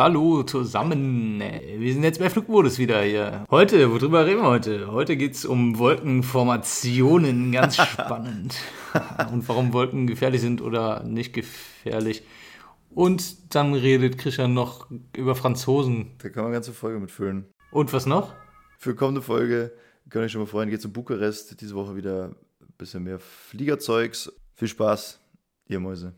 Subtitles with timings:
[0.00, 1.40] hallo zusammen.
[1.40, 3.44] Wir sind jetzt bei Flugmodus wieder hier.
[3.50, 4.90] Heute, worüber reden wir heute?
[4.90, 8.56] Heute geht es um Wolkenformationen, ganz spannend.
[9.30, 12.22] Und warum Wolken gefährlich sind oder nicht gefährlich.
[12.88, 16.12] Und dann redet Christian noch über Franzosen.
[16.16, 17.44] Da kann man eine ganze Folge mitfüllen.
[17.70, 18.32] Und was noch?
[18.78, 19.70] Für kommende Folge,
[20.08, 21.60] könnt ihr euch schon mal freuen, geht es um Bukarest.
[21.60, 22.30] Diese Woche wieder
[22.62, 24.32] ein bisschen mehr Fliegerzeugs.
[24.54, 25.20] Viel Spaß,
[25.68, 26.14] ihr Mäuse.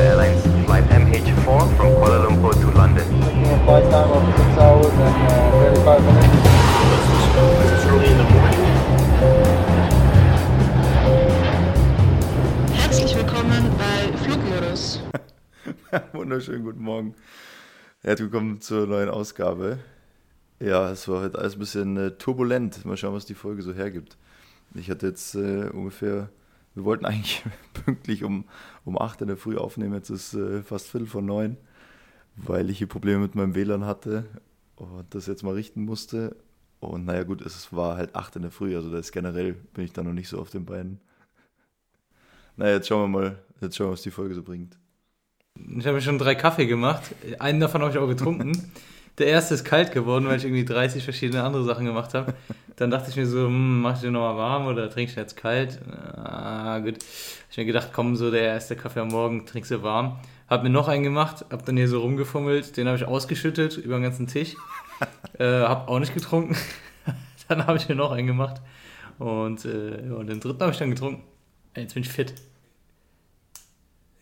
[0.00, 3.04] Airlines flight MH4 from Kuala Lumpur to London.
[3.64, 5.50] flight time of 6 hours and uh,
[5.84, 6.60] 35 minutes.
[12.72, 15.02] Herzlich willkommen bei Flugmodus.
[16.12, 17.14] Wunderschönen guten Morgen.
[18.02, 19.78] Herzlich willkommen zur neuen Ausgabe.
[20.60, 22.84] Ja, es war heute alles ein bisschen äh, turbulent.
[22.84, 24.18] Mal schauen, was die Folge so hergibt.
[24.74, 26.28] Ich hatte jetzt äh, ungefähr,
[26.74, 28.44] wir wollten eigentlich pünktlich um,
[28.84, 29.94] um 8 in der Früh aufnehmen.
[29.94, 31.56] Jetzt ist äh, fast Viertel vor neun,
[32.36, 34.26] weil ich hier Probleme mit meinem WLAN hatte
[34.76, 36.36] und das jetzt mal richten musste.
[36.78, 39.84] Und naja, gut, es war halt 8 in der Früh, also da ist generell, bin
[39.84, 41.00] ich da noch nicht so auf den Beinen.
[42.56, 44.76] Naja, jetzt schauen wir mal, jetzt schauen wir, was die Folge so bringt.
[45.78, 47.14] Ich habe mir schon drei Kaffee gemacht.
[47.38, 48.72] Einen davon habe ich auch getrunken.
[49.20, 52.32] Der erste ist kalt geworden, weil ich irgendwie 30 verschiedene andere Sachen gemacht habe.
[52.76, 55.36] Dann dachte ich mir so, hm, mach ich den nochmal warm oder trinkst du jetzt
[55.36, 55.78] kalt?
[56.16, 56.96] Ah, gut.
[57.50, 60.18] Ich mir gedacht, komm, so der erste Kaffee am Morgen, trinkst du warm.
[60.48, 63.96] Hab mir noch einen gemacht, hab dann hier so rumgefummelt, den habe ich ausgeschüttet über
[63.98, 64.56] den ganzen Tisch.
[65.38, 66.56] äh, hab auch nicht getrunken.
[67.48, 68.62] dann habe ich mir noch einen gemacht.
[69.18, 71.22] Und, äh, und den dritten habe ich dann getrunken.
[71.76, 72.32] Jetzt bin ich fit.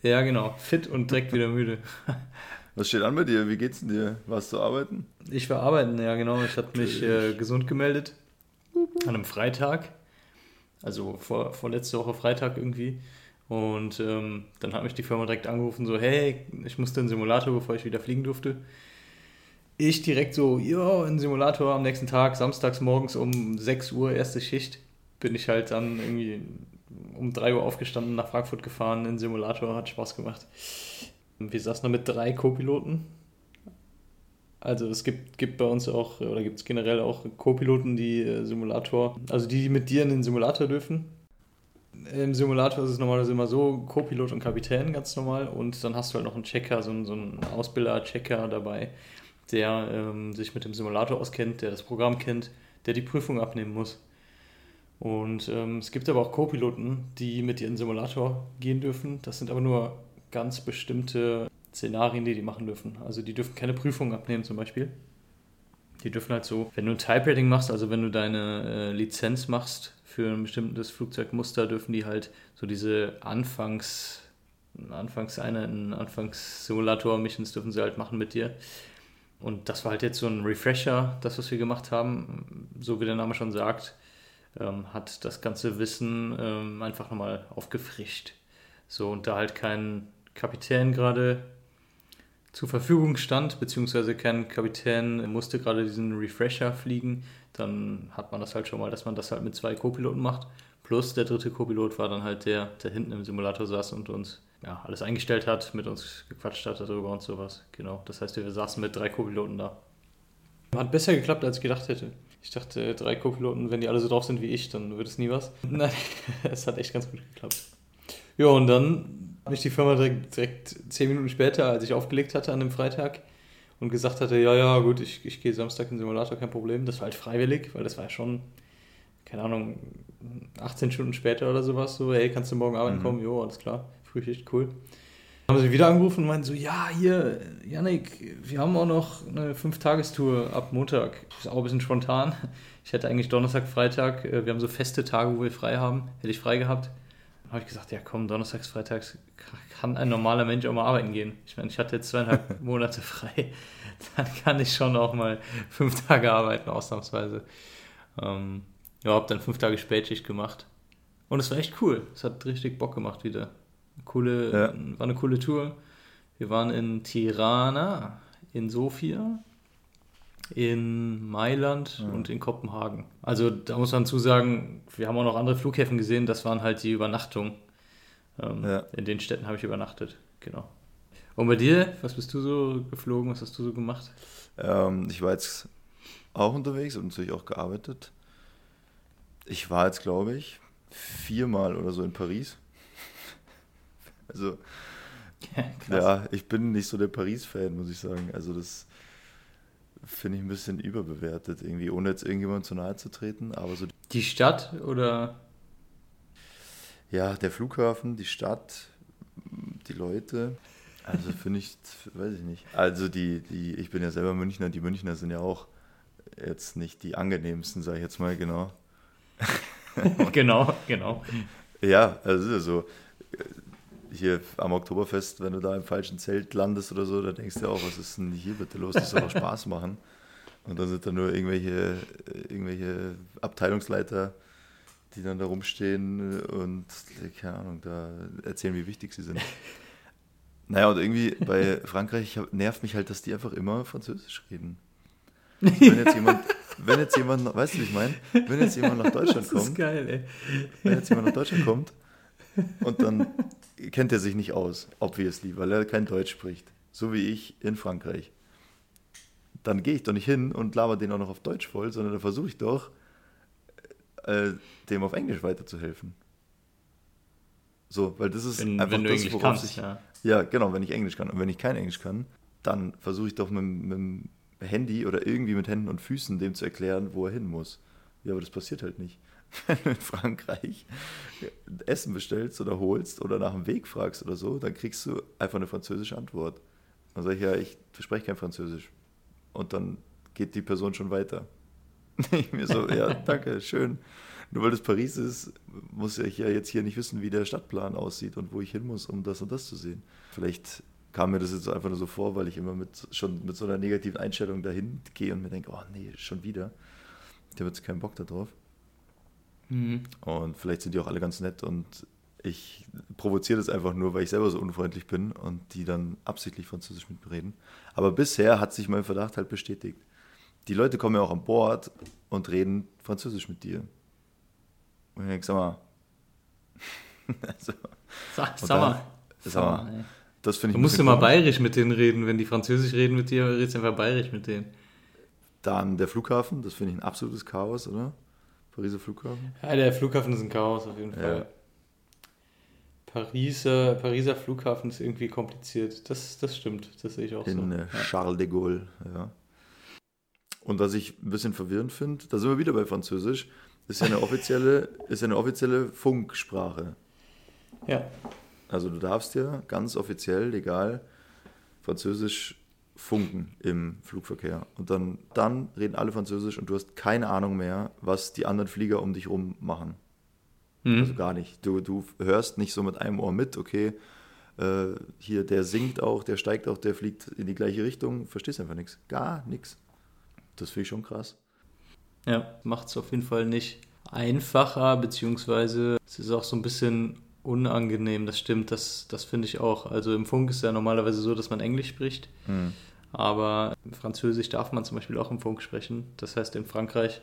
[0.02, 0.56] Ja, genau.
[0.58, 1.78] Fit und direkt wieder müde.
[2.78, 3.48] Was steht an bei dir?
[3.48, 4.18] Wie geht's denn dir?
[4.26, 5.04] Warst du arbeiten?
[5.28, 6.44] Ich war arbeiten, ja genau.
[6.44, 8.14] Ich habe mich äh, gesund gemeldet.
[9.04, 9.88] An einem Freitag.
[10.84, 13.00] Also vor, vorletzte Woche Freitag irgendwie.
[13.48, 17.08] Und ähm, dann hat mich die Firma direkt angerufen, so, hey, ich musste in den
[17.08, 18.58] Simulator, bevor ich wieder fliegen durfte.
[19.76, 24.12] Ich direkt so, ja, in den Simulator am nächsten Tag, samstags morgens um 6 Uhr,
[24.12, 24.78] erste Schicht,
[25.18, 26.42] bin ich halt dann irgendwie
[27.16, 30.46] um 3 Uhr aufgestanden, nach Frankfurt gefahren, in den Simulator, hat Spaß gemacht.
[31.38, 33.06] Wir saßen da mit drei Co-Piloten.
[34.60, 38.44] Also es gibt, gibt bei uns auch, oder gibt es generell auch Co-Piloten, die äh,
[38.44, 41.04] Simulator, also die, die mit dir in den Simulator dürfen.
[42.12, 46.12] Im Simulator ist es normalerweise immer so, Co-Pilot und Kapitän ganz normal und dann hast
[46.12, 48.90] du halt noch einen Checker, so einen, so einen Ausbilder-Checker dabei,
[49.52, 52.50] der ähm, sich mit dem Simulator auskennt, der das Programm kennt,
[52.86, 54.00] der die Prüfung abnehmen muss.
[55.00, 59.20] Und ähm, es gibt aber auch Co-Piloten, die mit dir in den Simulator gehen dürfen.
[59.22, 59.96] Das sind aber nur
[60.30, 62.98] ganz bestimmte Szenarien, die die machen dürfen.
[63.04, 64.90] Also die dürfen keine Prüfung abnehmen zum Beispiel.
[66.02, 69.48] Die dürfen halt so, wenn du ein Type-Rating machst, also wenn du deine äh, Lizenz
[69.48, 74.22] machst für ein bestimmtes Flugzeugmuster, dürfen die halt so diese Anfangs,
[74.90, 78.54] Anfangseinheiten, Anfangs-Simulator-Missions dürfen sie halt machen mit dir.
[79.40, 82.68] Und das war halt jetzt so ein Refresher, das, was wir gemacht haben.
[82.80, 83.94] So wie der Name schon sagt,
[84.58, 88.34] ähm, hat das ganze Wissen ähm, einfach nochmal aufgefrischt.
[88.88, 91.42] So, und da halt kein Kapitän gerade
[92.52, 98.54] zur Verfügung stand, beziehungsweise kein Kapitän musste gerade diesen Refresher fliegen, dann hat man das
[98.54, 100.48] halt schon mal, dass man das halt mit zwei Co-Piloten macht.
[100.82, 104.40] Plus der dritte Co-Pilot war dann halt der, der hinten im Simulator saß und uns
[104.62, 107.64] ja, alles eingestellt hat, mit uns gequatscht hat darüber und sowas.
[107.72, 109.76] Genau, das heißt, wir saßen mit drei Co-Piloten da.
[110.74, 112.12] Hat besser geklappt, als ich gedacht hätte.
[112.42, 115.18] Ich dachte, drei Co-Piloten, wenn die alle so drauf sind wie ich, dann wird es
[115.18, 115.52] nie was.
[115.62, 115.92] Nein,
[116.44, 117.56] es hat echt ganz gut geklappt.
[118.36, 122.34] Ja, und dann habe ich die Firma direkt, direkt zehn Minuten später, als ich aufgelegt
[122.34, 123.20] hatte an dem Freitag
[123.80, 126.84] und gesagt hatte, ja, ja, gut, ich, ich gehe Samstag in den Simulator, kein Problem.
[126.84, 128.40] Das war halt freiwillig, weil das war ja schon,
[129.24, 129.78] keine Ahnung,
[130.60, 131.96] 18 Stunden später oder sowas.
[131.96, 133.02] So, hey, kannst du morgen arbeiten Mhm.
[133.02, 133.22] kommen?
[133.22, 134.68] Jo, alles klar, Frühschicht, cool.
[135.46, 139.26] Dann haben sie wieder angerufen und meinten so, ja, hier, Yannick, wir haben auch noch
[139.26, 141.26] eine Fünf-Tagestour ab Montag.
[141.30, 142.34] Das ist auch ein bisschen spontan.
[142.84, 146.08] Ich hätte eigentlich Donnerstag, Freitag, äh, wir haben so feste Tage, wo wir frei haben,
[146.18, 146.90] hätte ich frei gehabt.
[147.50, 149.18] Habe ich gesagt, ja komm, Donnerstags, Freitags
[149.80, 151.38] kann ein normaler Mensch auch mal arbeiten gehen.
[151.46, 153.52] Ich meine, ich hatte jetzt zweieinhalb Monate frei.
[154.16, 155.38] Dann kann ich schon auch mal
[155.70, 157.44] fünf Tage arbeiten, ausnahmsweise.
[158.20, 158.62] Ähm,
[159.04, 160.66] ja, habe dann fünf Tage Spätschicht gemacht.
[161.28, 162.06] Und es war echt cool.
[162.14, 163.50] Es hat richtig Bock gemacht wieder.
[164.04, 164.98] Coole, Ja.
[164.98, 165.76] War eine coole Tour.
[166.38, 168.20] Wir waren in Tirana,
[168.52, 169.38] in Sofia,
[170.54, 172.06] in Mailand Ja.
[172.08, 173.04] und in Kopenhagen.
[173.22, 176.62] Also da muss man zu sagen, wir haben auch noch andere Flughäfen gesehen, das waren
[176.62, 177.54] halt die Übernachtungen.
[178.40, 178.78] Ähm, Ja.
[178.96, 180.68] In den Städten habe ich übernachtet, genau.
[181.36, 184.10] Und bei dir, was bist du so geflogen, was hast du so gemacht?
[184.58, 185.68] Ähm, ich war jetzt
[186.34, 188.10] auch unterwegs und natürlich auch gearbeitet.
[189.46, 190.60] Ich war jetzt, glaube ich,
[190.90, 192.56] viermal oder so in Paris.
[194.30, 194.58] Also,
[195.90, 198.28] ja, ich bin nicht so der Paris-Fan, muss ich sagen.
[198.34, 198.86] Also, das
[200.08, 203.54] finde ich ein bisschen überbewertet, irgendwie, ohne jetzt irgendjemand zu nahe zu treten.
[203.54, 205.36] Aber so, Die Stadt oder
[207.10, 208.88] ja, der Flughafen, die Stadt,
[209.86, 210.56] die Leute.
[211.04, 211.78] Also, finde ich,
[212.12, 212.64] weiß ich nicht.
[212.74, 215.66] Also, die, die, ich bin ja selber Münchner, die Münchner sind ja auch
[216.36, 218.72] jetzt nicht die angenehmsten, sage ich jetzt mal genau.
[220.32, 221.24] genau, genau.
[221.80, 222.84] Ja, also so.
[224.12, 227.68] Hier am Oktoberfest, wenn du da im falschen Zelt landest oder so, da denkst du
[227.68, 228.94] auch, was ist denn hier bitte los?
[228.94, 229.98] Das soll doch Spaß machen.
[230.64, 231.96] Und dann sind da nur irgendwelche,
[232.48, 234.34] irgendwelche Abteilungsleiter,
[235.14, 236.84] die dann da rumstehen und,
[237.40, 238.10] keine Ahnung, da
[238.44, 239.40] erzählen, wie wichtig sie sind.
[240.70, 244.76] Naja, und irgendwie bei Frankreich nervt mich halt, dass die einfach immer Französisch reden.
[245.62, 246.40] Also wenn jetzt jemand,
[246.76, 248.14] wenn jetzt jemand, weißt du, wie ich meine?
[248.34, 250.24] Wenn jetzt jemand nach Deutschland Das ist kommt, geil, ey.
[250.82, 251.94] wenn jetzt jemand nach Deutschland kommt
[252.80, 253.26] und dann
[253.90, 257.76] kennt er sich nicht aus, obviously, weil er kein Deutsch spricht, so wie ich in
[257.76, 258.32] Frankreich,
[259.62, 262.12] dann gehe ich doch nicht hin und laber den auch noch auf Deutsch voll, sondern
[262.12, 262.90] dann versuche ich doch,
[264.24, 264.52] äh,
[264.90, 266.14] dem auf Englisch weiterzuhelfen.
[267.88, 269.98] So, weil das ist Wenn, einfach wenn du das, Englisch kannst, sich, ja.
[270.22, 271.30] ja, genau, wenn ich Englisch kann.
[271.30, 272.26] Und wenn ich kein Englisch kann,
[272.62, 274.28] dann versuche ich doch mit, mit dem
[274.60, 277.80] Handy oder irgendwie mit Händen und Füßen dem zu erklären, wo er hin muss.
[278.24, 279.18] Ja, aber das passiert halt nicht.
[279.66, 280.86] Wenn du in Frankreich
[281.86, 285.56] Essen bestellst oder holst oder nach dem Weg fragst oder so, dann kriegst du einfach
[285.56, 286.60] eine französische Antwort.
[287.14, 288.90] Dann sage ich, ja, ich spreche kein Französisch.
[289.52, 289.98] Und dann
[290.34, 291.46] geht die Person schon weiter.
[292.32, 293.98] Ich mir so, ja, danke, schön.
[294.50, 295.52] Nur weil das Paris ist,
[295.92, 298.86] muss ich ja jetzt hier nicht wissen, wie der Stadtplan aussieht und wo ich hin
[298.86, 300.02] muss, um das und das zu sehen.
[300.32, 303.56] Vielleicht kam mir das jetzt einfach nur so vor, weil ich immer mit, schon mit
[303.56, 306.72] so einer negativen Einstellung dahin gehe und mir denke, oh nee, schon wieder.
[307.58, 308.48] Der hat jetzt keinen Bock darauf.
[309.68, 310.04] Mhm.
[310.20, 312.06] Und vielleicht sind die auch alle ganz nett und
[312.42, 312.86] ich
[313.16, 317.08] provoziere das einfach nur, weil ich selber so unfreundlich bin und die dann absichtlich Französisch
[317.10, 317.54] mit mir reden.
[317.94, 319.98] Aber bisher hat sich mein Verdacht halt bestätigt.
[320.68, 321.90] Die Leute kommen ja auch an Bord
[322.28, 323.80] und reden Französisch mit dir.
[325.14, 325.78] Und ich denke, sag mal,
[327.46, 327.72] also,
[328.34, 329.02] Sag, sag mal.
[329.40, 330.04] sag mal, ey.
[330.42, 332.26] das finde ich Du musst immer bayerisch mit denen reden.
[332.26, 334.66] Wenn die Französisch reden mit dir, redest du einfach bayerisch mit denen.
[335.62, 338.12] Dann der Flughafen, das finde ich ein absolutes Chaos, oder?
[338.78, 339.52] Pariser Flughafen.
[339.60, 341.18] Ja, der Flughafen ist ein Chaos auf jeden Ja.
[341.20, 341.46] Fall.
[343.06, 346.08] Pariser, Pariser Flughafen ist irgendwie kompliziert.
[346.10, 347.74] Das, das stimmt, das sehe ich auch in so.
[347.76, 347.86] äh, Ja.
[348.04, 349.30] Charles de Gaulle, ja.
[350.62, 353.48] Und was ich ein bisschen verwirrend finde, da sind wir wieder bei Französisch,
[353.88, 356.94] ist ja eine offizielle, ist ja eine offizielle Funksprache.
[357.86, 358.04] ja.
[358.70, 361.00] Also du darfst ja ganz offiziell, legal,
[361.80, 362.54] Französisch
[362.98, 364.66] funken im Flugverkehr.
[364.74, 368.66] Und dann, dann reden alle Französisch und du hast keine Ahnung mehr, was die anderen
[368.66, 369.94] Flieger um dich rum machen.
[370.82, 370.98] Mhm.
[370.98, 371.64] Also gar nicht.
[371.64, 373.92] Du, du hörst nicht so mit einem Ohr mit, okay,
[374.58, 378.60] äh, hier der singt auch, der steigt auch, der fliegt in die gleiche Richtung, verstehst
[378.60, 378.98] einfach nichts.
[379.06, 379.76] Gar nichts.
[380.56, 381.38] Das finde ich schon krass.
[382.26, 383.80] Ja, macht es auf jeden Fall nicht
[384.10, 389.58] einfacher, beziehungsweise es ist auch so ein bisschen unangenehm, das stimmt, das, das finde ich
[389.60, 389.90] auch.
[389.90, 392.28] Also im Funk ist ja normalerweise so, dass man Englisch spricht,
[393.12, 396.04] aber Französisch darf man zum Beispiel auch im Funk sprechen.
[396.18, 397.20] Das heißt, in Frankreich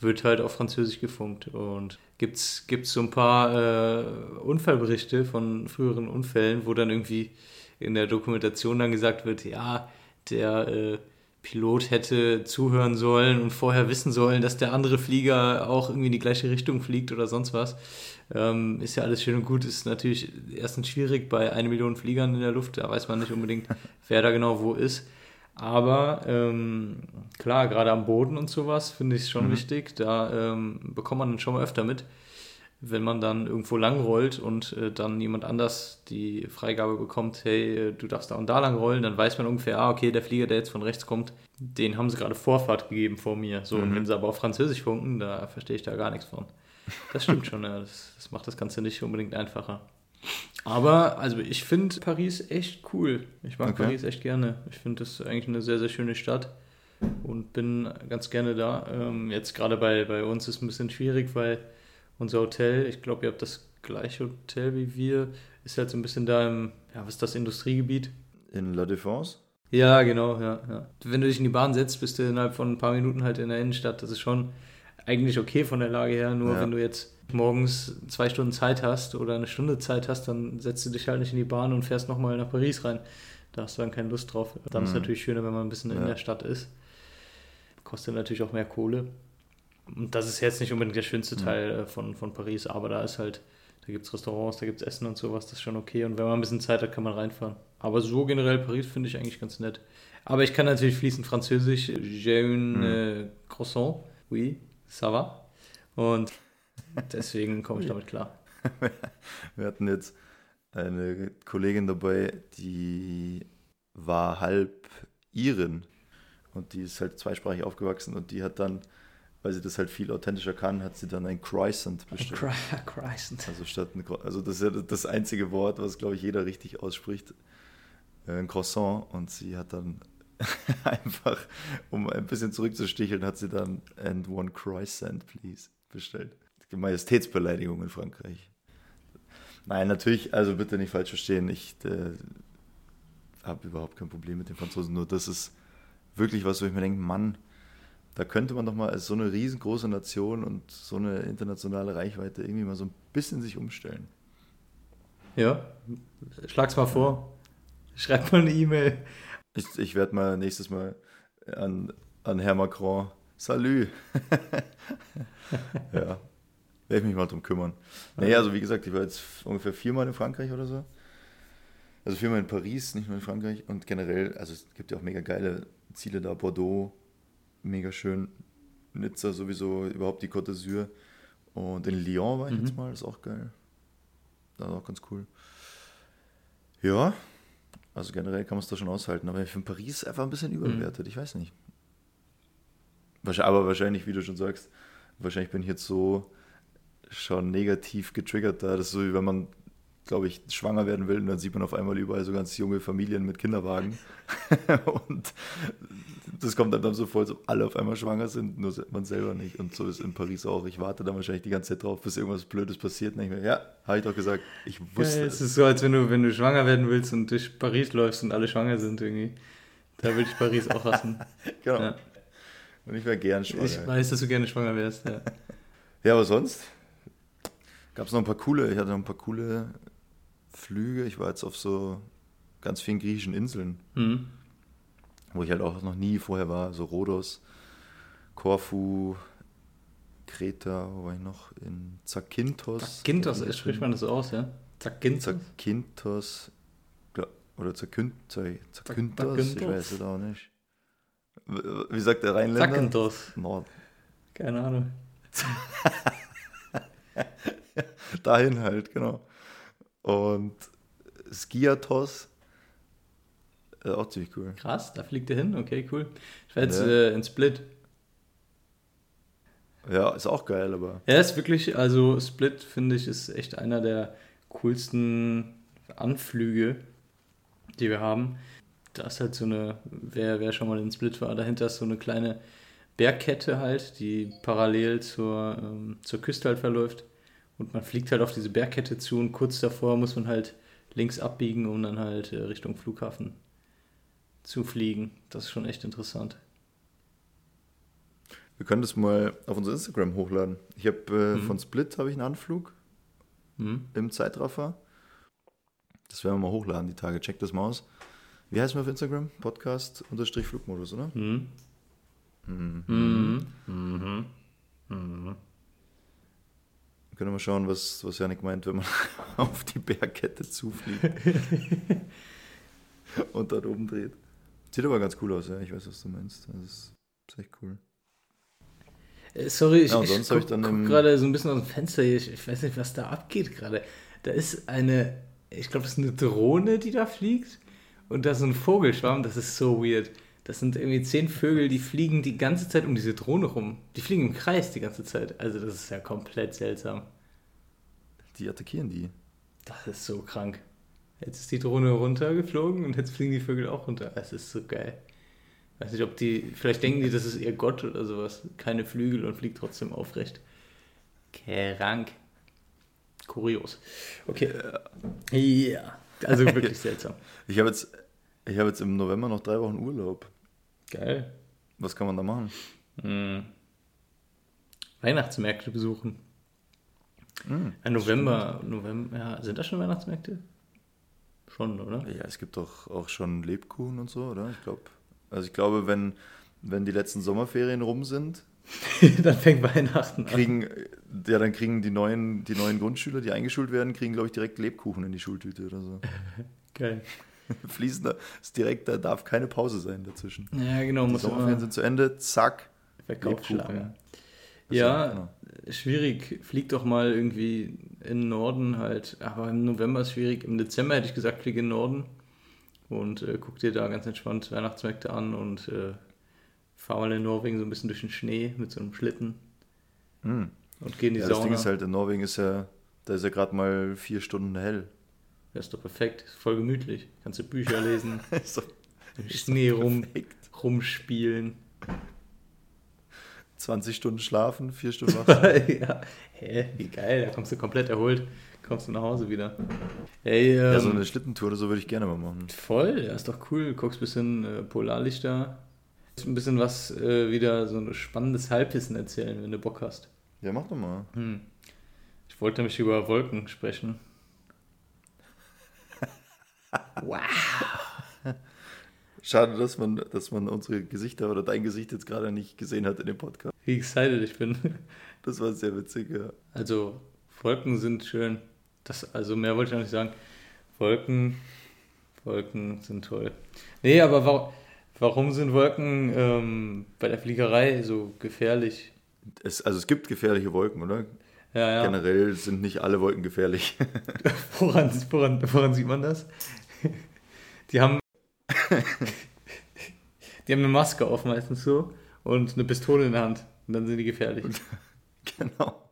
[0.00, 4.04] wird halt auf Französisch gefunkt und gibt's gibt's so ein paar äh,
[4.42, 7.30] Unfallberichte von früheren Unfällen, wo dann irgendwie
[7.78, 9.88] in der Dokumentation dann gesagt wird, ja,
[10.30, 10.98] der äh,
[11.42, 16.12] Pilot hätte zuhören sollen und vorher wissen sollen, dass der andere Flieger auch irgendwie in
[16.12, 17.76] die gleiche Richtung fliegt oder sonst was.
[18.34, 22.34] Ähm, ist ja alles schön und gut, ist natürlich erstens schwierig bei eine Million Fliegern
[22.34, 23.66] in der Luft, da weiß man nicht unbedingt,
[24.08, 25.06] wer da genau wo ist.
[25.54, 27.00] Aber ähm,
[27.38, 29.94] klar, gerade am Boden und sowas finde ich es schon wichtig.
[29.96, 32.04] Da ähm, bekommt man dann schon mal öfter mit,
[32.84, 37.88] wenn man dann irgendwo lang rollt und äh, dann jemand anders die Freigabe bekommt, hey,
[37.88, 40.20] äh, du darfst da und da lang rollen, dann weiß man ungefähr, ah, okay, der
[40.20, 43.64] Flieger, der jetzt von rechts kommt, den haben sie gerade Vorfahrt gegeben vor mir.
[43.64, 46.44] So, und wenn sie aber auf Französisch funken, da verstehe ich da gar nichts von.
[47.12, 47.78] Das stimmt schon, ja.
[47.78, 49.80] Das, das macht das Ganze nicht unbedingt einfacher.
[50.64, 53.24] Aber, also ich finde Paris echt cool.
[53.44, 53.84] Ich mag Okay.
[53.84, 54.56] Paris echt gerne.
[54.70, 56.48] Ich finde das eigentlich eine sehr, sehr schöne Stadt
[57.22, 58.86] und bin ganz gerne da.
[58.92, 61.58] Ähm, jetzt gerade bei, bei uns ist es ein bisschen schwierig, weil
[62.18, 65.28] unser Hotel, ich glaube, ihr habt das gleiche Hotel wie wir,
[65.64, 68.10] ist halt so ein bisschen da im, ja, was ist das, Industriegebiet?
[68.52, 69.36] In La Défense?
[69.70, 70.86] Ja, genau, ja, ja.
[71.04, 73.38] Wenn du dich in die Bahn setzt, bist du innerhalb von ein paar Minuten halt
[73.38, 74.02] in der Innenstadt.
[74.02, 74.50] Das ist schon
[75.06, 76.34] eigentlich okay von der Lage her.
[76.34, 76.60] Nur Ja.
[76.60, 80.84] wenn du jetzt morgens zwei Stunden Zeit hast oder eine Stunde Zeit hast, dann setzt
[80.84, 83.00] du dich halt nicht in die Bahn und fährst nochmal nach Paris rein.
[83.52, 84.58] Da hast du dann keine Lust drauf.
[84.70, 85.00] Dann ist es Mhm.
[85.00, 86.06] natürlich schöner, wenn man ein bisschen in Ja.
[86.06, 86.68] der Stadt ist.
[87.84, 89.06] kostet natürlich auch mehr Kohle.
[89.86, 91.40] Und das ist jetzt nicht unbedingt der schönste Mhm.
[91.40, 93.42] Teil äh, von, von Paris, aber da ist halt,
[93.86, 96.04] da gibt es Restaurants, da gibt es Essen und sowas, das ist schon okay.
[96.04, 97.56] Und wenn man ein bisschen Zeit hat, kann man reinfahren.
[97.78, 99.80] Aber so generell Paris finde ich eigentlich ganz nett.
[100.24, 101.88] Aber ich kann natürlich fließend Französisch.
[101.90, 102.82] J'ai un Mhm.
[102.84, 104.04] äh, croissant.
[104.30, 105.48] Oui, ça va.
[105.96, 106.32] Und
[107.12, 108.38] deswegen komme ich damit klar.
[109.56, 110.14] Wir hatten jetzt
[110.70, 113.44] eine Kollegin dabei, die
[113.94, 114.88] war halb
[115.32, 115.82] Irin
[116.54, 118.80] und die ist halt zweisprachig aufgewachsen und die hat dann,
[119.42, 122.40] weil sie das halt viel authentischer kann, hat sie dann ein Croissant bestellt.
[122.86, 123.44] Croissant.
[123.48, 126.80] Also statt ein also das ist ja das einzige Wort, was glaube ich jeder richtig
[126.80, 127.34] ausspricht.
[128.26, 130.00] Äh, Ein Croissant und sie hat dann
[130.84, 131.38] einfach,
[131.90, 136.36] um ein bisschen zurückzusticheln, hat sie dann and one croissant, please, bestellt.
[136.76, 138.50] Majestätsbeleidigung in Frankreich.
[139.66, 141.48] Nein, natürlich, also bitte nicht falsch verstehen.
[141.48, 142.12] Ich äh,
[143.42, 144.94] habe überhaupt kein Problem mit den Franzosen.
[144.94, 145.52] Nur das ist
[146.16, 147.38] wirklich was, wo ich mir denke, Mann,
[148.14, 152.42] da könnte man doch mal als so eine riesengroße Nation und so eine internationale Reichweite
[152.42, 154.08] irgendwie mal so ein bisschen sich umstellen.
[155.36, 155.64] Ja,
[156.46, 157.32] schlag's mal vor.
[157.94, 158.98] Schreib mal eine E-Mail.
[159.54, 160.94] Ich, ich werde mal nächstes Mal
[161.46, 161.92] an,
[162.24, 163.88] an Herr Macron, Salü.
[165.92, 166.20] ja,
[166.88, 167.72] werde ich mich mal drum kümmern.
[168.16, 170.84] Nee, also wie gesagt, ich war jetzt ungefähr viermal in Frankreich oder so.
[172.04, 173.64] Also viermal in Paris, nicht nur in Frankreich.
[173.68, 176.34] Und generell, also es gibt ja auch mega geile Ziele da.
[176.34, 176.92] Bordeaux,
[177.62, 178.28] mega schön.
[178.94, 180.88] Nizza sowieso, überhaupt die Côte d'Azur.
[181.54, 182.64] Und in Lyon war ich Mhm.
[182.66, 183.50] jetzt mal, ist auch geil.
[184.58, 185.26] Das ist auch ganz cool.
[186.82, 187.14] Ja,
[187.94, 189.28] also generell kann man es da schon aushalten.
[189.28, 191.06] Aber ich finde Paris einfach ein bisschen überbewertet.
[191.08, 191.52] Ich weiß nicht.
[193.24, 194.68] Aber wahrscheinlich, wie du schon sagst,
[195.18, 196.30] wahrscheinlich bin ich jetzt so
[197.08, 198.76] schon negativ getriggert da.
[198.76, 199.48] Das ist so, wie wenn man,
[200.06, 202.80] glaube ich, schwanger werden will und dann sieht man auf einmal überall so ganz junge
[202.80, 203.98] Familien mit Kinderwagen.
[205.06, 205.32] und
[206.40, 209.34] das kommt dann so vor, als ob alle auf einmal schwanger sind, nur man selber
[209.34, 209.58] nicht.
[209.60, 210.66] Und so ist in Paris auch.
[210.66, 213.14] Ich warte dann wahrscheinlich die ganze Zeit drauf, bis irgendwas Blödes passiert.
[213.14, 215.34] Und denke mir, ja, habe ich doch gesagt, ich wusste Ja, es.
[215.34, 218.24] es ist so, als wenn du, wenn du schwanger werden willst und durch Paris läufst
[218.24, 219.32] und alle schwanger sind irgendwie.
[219.98, 221.18] Da würde ich Paris auch hassen.
[221.62, 221.80] Genau.
[221.80, 221.96] Ja.
[222.86, 223.64] Und ich wäre gern schwanger.
[223.64, 225.06] Ich weiß, dass du gerne schwanger wärst.
[225.08, 225.20] Ja.
[226.04, 226.64] Ja, aber sonst
[227.94, 229.72] gab es noch ein paar coole, ich hatte noch ein paar coole
[230.52, 231.04] Flüge.
[231.04, 232.00] Ich war jetzt auf so
[232.60, 234.28] ganz vielen griechischen Inseln, Mhm.
[235.34, 236.72] wo ich halt auch noch nie vorher war.
[236.72, 237.42] So Rhodos,
[238.34, 239.16] Korfu,
[240.26, 241.52] Kreta, wo war ich noch?
[241.60, 243.02] In Zakynthos.
[243.02, 244.48] Gintos, spricht man das so aus, ja?
[244.78, 245.24] Zakynthos?
[245.56, 246.50] Zakynthos.
[247.58, 249.76] Oder Zakyn- Zay- Zakynthos, ich Zakynthos?
[249.76, 250.50] weiß es auch nicht.
[251.46, 252.66] Wie sagt der Rheinländer?
[252.68, 253.32] Zakynthos.
[253.36, 253.66] Nord.
[254.32, 254.90] Keine Ahnung.
[258.22, 259.26] Dahin halt, genau.
[260.02, 260.54] Und
[261.32, 262.28] Skiathos,
[263.84, 264.52] äh, auch ziemlich cool.
[264.56, 265.56] Krass, da fliegt er hin.
[265.56, 266.06] Okay, cool.
[266.48, 266.86] Ich war jetzt Ja.
[266.86, 267.62] äh, in Split.
[269.90, 273.80] Ja, ist auch geil, aber Ja, ist wirklich, also Split finde ich ist echt einer
[273.80, 274.14] der
[274.48, 275.54] coolsten
[275.96, 276.76] Anflüge,
[277.80, 278.38] die wir haben.
[278.92, 281.84] Da ist halt so eine, wer, wer schon mal in Split war, dahinter ist so
[281.84, 282.38] eine kleine
[282.96, 287.04] Bergkette halt, die parallel zur, ähm, zur Küste halt verläuft.
[287.62, 290.54] Und man fliegt halt auf diese Bergkette zu und kurz davor muss man halt
[290.94, 293.34] links abbiegen, um dann halt äh, Richtung Flughafen
[294.42, 295.12] zu fliegen.
[295.30, 296.36] Das ist schon echt interessant.
[298.58, 300.56] wir können das mal auf unser Instagram hochladen.
[300.76, 301.42] Ich habe äh, Mhm.
[301.46, 302.72] von Split habe ich einen Anflug
[303.58, 303.86] Hm?
[303.94, 304.76] im Zeitraffer.
[306.08, 307.20] Das werden wir mal hochladen die Tage.
[307.20, 307.84] Check das mal aus.
[308.50, 309.30] Wie heißen wir auf Instagram?
[309.40, 311.12] Podcast unterstrich Flugmodus, oder?
[311.14, 311.46] Hm?
[312.46, 312.84] Mhm.
[312.86, 313.46] Mhm.
[313.66, 314.26] Mhm.
[314.88, 315.36] Mhm.
[317.22, 318.84] Können wir mal schauen, was, was Janik meint, wenn man
[319.36, 321.04] auf die Bergkette zufliegt.
[323.32, 324.10] und dort oben dreht.
[324.72, 325.60] Sieht aber ganz cool aus, ja.
[325.60, 326.48] Ich weiß, was du meinst.
[326.48, 326.92] Das ist,
[327.28, 327.78] ist echt cool.
[329.34, 332.16] Äh, Sorry, ich, Ja, ich ich guck, gerade so ein bisschen aus dem Fenster hier.
[332.16, 333.84] Ich, ich weiß nicht, was da abgeht gerade.
[334.24, 335.16] Da ist eine,
[335.48, 337.60] ich glaube, das ist eine Drohne, die da fliegt.
[338.08, 339.22] Und da ist so ein Vogelschwarm.
[339.22, 340.10] Das ist so weird.
[340.44, 343.78] Das sind irgendwie zehn Vögel, die fliegen die ganze Zeit um diese Drohne rum.
[343.96, 345.40] Die fliegen im Kreis die ganze Zeit.
[345.40, 347.02] Also das ist ja komplett seltsam.
[348.38, 349.08] Die attackieren die.
[349.64, 350.58] Das ist so krank.
[351.20, 354.12] Jetzt ist die Drohne runtergeflogen und jetzt fliegen die Vögel auch runter.
[354.16, 354.98] Es ist so geil.
[355.78, 358.42] Weiß nicht, ob die, vielleicht denken die, das ist ihr Gott oder sowas.
[358.56, 360.40] Keine Flügel und fliegt trotzdem aufrecht.
[361.32, 362.12] Krank.
[363.26, 363.80] Kurios.
[364.26, 364.52] Okay.
[365.30, 365.98] Ja.
[366.24, 367.14] Also wirklich seltsam.
[367.46, 367.92] Ich habe jetzt,
[368.46, 370.30] ich habe jetzt im November noch drei Wochen Urlaub.
[370.90, 371.32] Geil.
[371.78, 372.50] Was kann man da machen?
[373.00, 373.44] Hm.
[375.00, 376.16] Weihnachtsmärkte besuchen.
[377.46, 380.38] Hm, Ja, November, November, ja, sind das schon Weihnachtsmärkte?
[381.48, 382.06] Schon, oder?
[382.08, 384.50] Ja, es gibt doch auch schon Lebkuchen und so, oder?
[384.50, 384.82] Ich glaube,
[385.30, 386.14] also ich glaube, wenn
[386.64, 388.44] wenn die letzten Sommerferien rum sind,
[389.24, 390.26] dann fängt Weihnachten an.
[390.28, 390.68] kriegen,
[391.26, 394.60] ja, dann kriegen die neuen, die neuen Grundschüler, die eingeschult werden, kriegen, glaube ich, direkt
[394.60, 396.00] Lebkuchen in die Schultüte oder so.
[396.74, 397.02] Geil.
[397.68, 400.48] Fließender ist direkt, da darf keine Pause sein dazwischen.
[400.54, 402.70] Ja, genau, Die muss Sommerferien sind zu Ende, zack.
[403.06, 403.56] verkauft Lebkuchen.
[403.60, 403.94] schlagen.
[404.68, 405.28] Das Ja, genau.
[405.68, 406.40] schwierig.
[406.44, 409.16] Flieg doch mal irgendwie in den Norden halt.
[409.20, 410.44] Aber im November ist schwierig.
[410.44, 412.04] Im Dezember hätte ich gesagt, fliege in den Norden.
[412.88, 415.94] Und äh, guck dir da ganz entspannt Weihnachtsmärkte an und äh,
[416.76, 419.34] fahr mal in Norwegen so ein bisschen durch den Schnee mit so einem Schlitten.
[420.22, 420.50] Hm.
[420.80, 421.44] Und geh in die Ja, das Sauna.
[421.46, 422.66] Ding ist halt, in Norwegen ist ja,
[423.04, 424.88] da ist ja gerade mal vier Stunden hell.
[425.54, 426.22] Das ist doch perfekt.
[426.22, 427.08] Ist voll gemütlich.
[427.22, 428.62] Kannst du Bücher lesen, doch
[429.18, 430.06] im Schnee rum,
[430.62, 431.56] rumspielen.
[433.56, 435.42] 20 Stunden schlafen, vier Stunden wach.
[435.68, 436.00] ja.
[436.32, 437.26] Hä, wie geil.
[437.26, 438.26] Da kommst du komplett erholt.
[438.66, 439.56] Kommst du nach Hause wieder.
[440.24, 442.48] Ey, ähm, ja, so eine Schlittentour oder so würde ich gerne mal machen.
[442.48, 443.74] Voll, ja, ist doch cool.
[443.74, 445.58] Guckst ein bisschen äh, Polarlichter.
[446.16, 450.08] Ist ein bisschen was äh, wieder so ein spannendes Halbwissen erzählen, wenn du Bock hast.
[450.40, 451.04] Ja, mach doch mal.
[451.14, 451.40] Hm.
[452.28, 453.98] Ich wollte nämlich über Wolken sprechen.
[459.22, 462.98] Schade, dass man, dass man unsere Gesichter oder dein Gesicht jetzt gerade nicht gesehen hat
[462.98, 463.54] in dem Podcast.
[463.64, 464.56] Wie excited ich bin.
[465.24, 466.32] Das war sehr witzig, ja.
[466.52, 467.00] Also,
[467.42, 468.38] Wolken sind schön.
[468.82, 470.10] Das, also, mehr wollte ich noch nicht sagen.
[470.80, 471.36] Wolken,
[472.24, 473.30] Wolken sind toll.
[473.84, 474.52] Nee, aber wa
[474.98, 478.92] warum sind Wolken ähm, bei der Fliegerei so gefährlich?
[479.44, 481.04] Es, also es gibt gefährliche Wolken, oder?
[481.54, 481.82] Ja, ja.
[481.84, 483.76] Generell sind nicht alle Wolken gefährlich.
[484.58, 486.26] Woran, woran, woran sieht man das?
[487.70, 487.98] Die haben,
[490.46, 493.44] die haben eine Maske auf meistens so und eine Pistole in der Hand.
[493.66, 494.44] Und dann sind die gefährlich.
[495.38, 495.90] genau.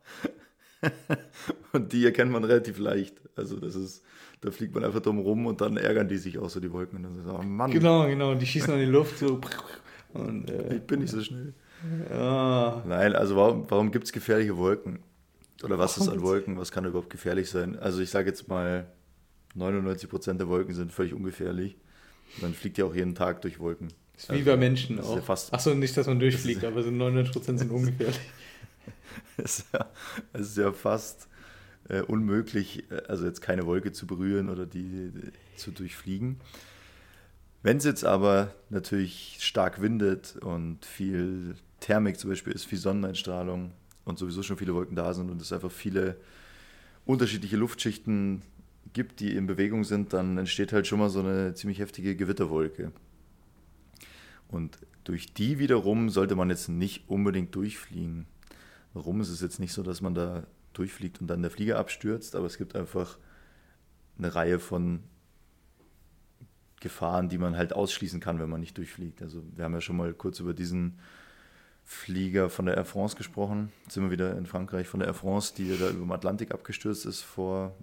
[1.73, 3.15] Und die erkennt man relativ leicht.
[3.35, 4.03] Also das ist,
[4.41, 6.97] da fliegt man einfach drum rum und dann ärgern die sich auch so, die Wolken.
[6.97, 8.35] Und dann so, oh Mann, Genau, genau.
[8.35, 9.39] Die schießen in die Luft so.
[10.13, 11.53] Und, äh, ich bin nicht so schnell.
[12.09, 12.83] ja.
[12.85, 14.99] Nein, also warum, warum gibt es gefährliche Wolken?
[15.63, 16.57] Oder was ist Warum an Wolken?
[16.57, 17.79] Was kann überhaupt gefährlich sein?
[17.79, 18.87] Also ich sage jetzt mal,
[19.57, 21.75] 99% der Wolken sind völlig ungefährlich.
[22.41, 23.89] Man fliegt ja auch jeden Tag durch Wolken.
[24.17, 25.49] Ist wie bei Menschen das ist auch.
[25.49, 28.19] ja Achso, nicht, dass man durchfliegt, aber so 99% sind ungefährlich.
[29.37, 29.89] Es ist ja,
[30.33, 31.27] ist ja fast
[31.89, 36.39] äh, unmöglich, äh, also jetzt keine Wolke zu berühren oder die, die zu durchfliegen.
[37.63, 43.71] Wenn es jetzt aber natürlich stark windet und viel Thermik zum Beispiel ist, viel Sonneneinstrahlung
[44.05, 46.17] und sowieso schon viele Wolken da sind und es einfach viele
[47.05, 48.41] unterschiedliche Luftschichten
[48.93, 52.91] gibt, die in Bewegung sind, dann entsteht halt schon mal so eine ziemlich heftige Gewitterwolke.
[54.47, 58.27] Und durch die wiederum sollte man jetzt nicht unbedingt durchfliegen.
[58.93, 62.35] Warum ist es jetzt nicht so, dass man da durchfliegt und dann der Flieger abstürzt,
[62.35, 63.17] aber es gibt einfach
[64.17, 65.03] eine Reihe von
[66.79, 69.21] Gefahren, die man halt ausschließen kann, wenn man nicht durchfliegt.
[69.21, 70.99] Also wir haben ja schon mal kurz über diesen
[71.83, 73.71] Flieger von der Air France gesprochen.
[73.83, 76.51] Jetzt sind wir wieder in Frankreich von der Air France, die da über dem Atlantik
[76.51, 77.75] abgestürzt ist vor,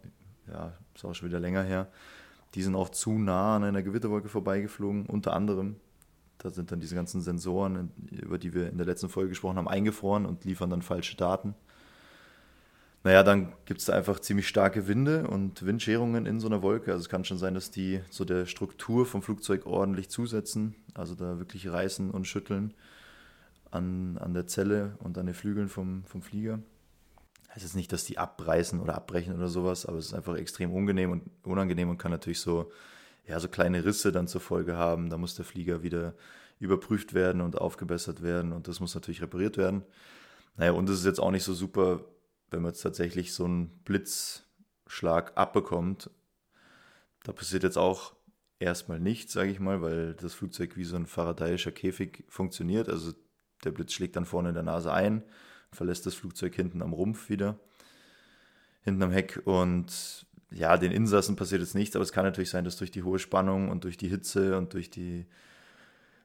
[0.53, 1.89] ja, ist auch schon wieder länger her.
[2.55, 5.77] Die sind auch zu nah an einer Gewitterwolke vorbeigeflogen, unter anderem.
[6.39, 9.69] Da sind dann diese ganzen Sensoren, über die wir in der letzten Folge gesprochen haben,
[9.69, 11.55] eingefroren und liefern dann falsche Daten.
[13.05, 16.93] Naja, dann gibt es da einfach ziemlich starke Winde und Windscherungen in so einer Wolke.
[16.93, 20.75] Also es kann schon sein, dass die so der Struktur vom Flugzeug ordentlich zusetzen.
[20.95, 22.75] Also da wirklich reißen und schütteln
[23.71, 26.61] an, an der Zelle und an den Flügeln vom, vom Flieger.
[27.55, 30.73] Heißt jetzt nicht, dass die abreißen oder abbrechen oder sowas, aber es ist einfach extrem
[30.73, 32.71] unangenehm und unangenehm und kann natürlich so,
[33.27, 35.11] ja, so kleine Risse dann zur Folge haben.
[35.11, 36.15] Da muss der Flieger wieder
[36.61, 39.85] überprüft werden und aufgebessert werden und das muss natürlich repariert werden.
[40.57, 42.05] Naja, und es ist jetzt auch nicht so super,
[42.51, 46.11] wenn man jetzt tatsächlich so einen Blitzschlag abbekommt.
[47.23, 48.15] Da passiert jetzt auch
[48.59, 52.89] erstmal nichts, sage ich mal, weil das Flugzeug wie so ein faradayischer Käfig funktioniert.
[52.89, 53.13] Also
[53.65, 55.23] der Blitz schlägt dann vorne in der Nase ein,
[55.73, 57.59] verlässt das Flugzeug hinten am Rumpf wieder,
[58.83, 62.65] hinten am Heck und ja, den Insassen passiert jetzt nichts, aber es kann natürlich sein,
[62.65, 65.27] dass durch die hohe Spannung und durch die Hitze und durch die,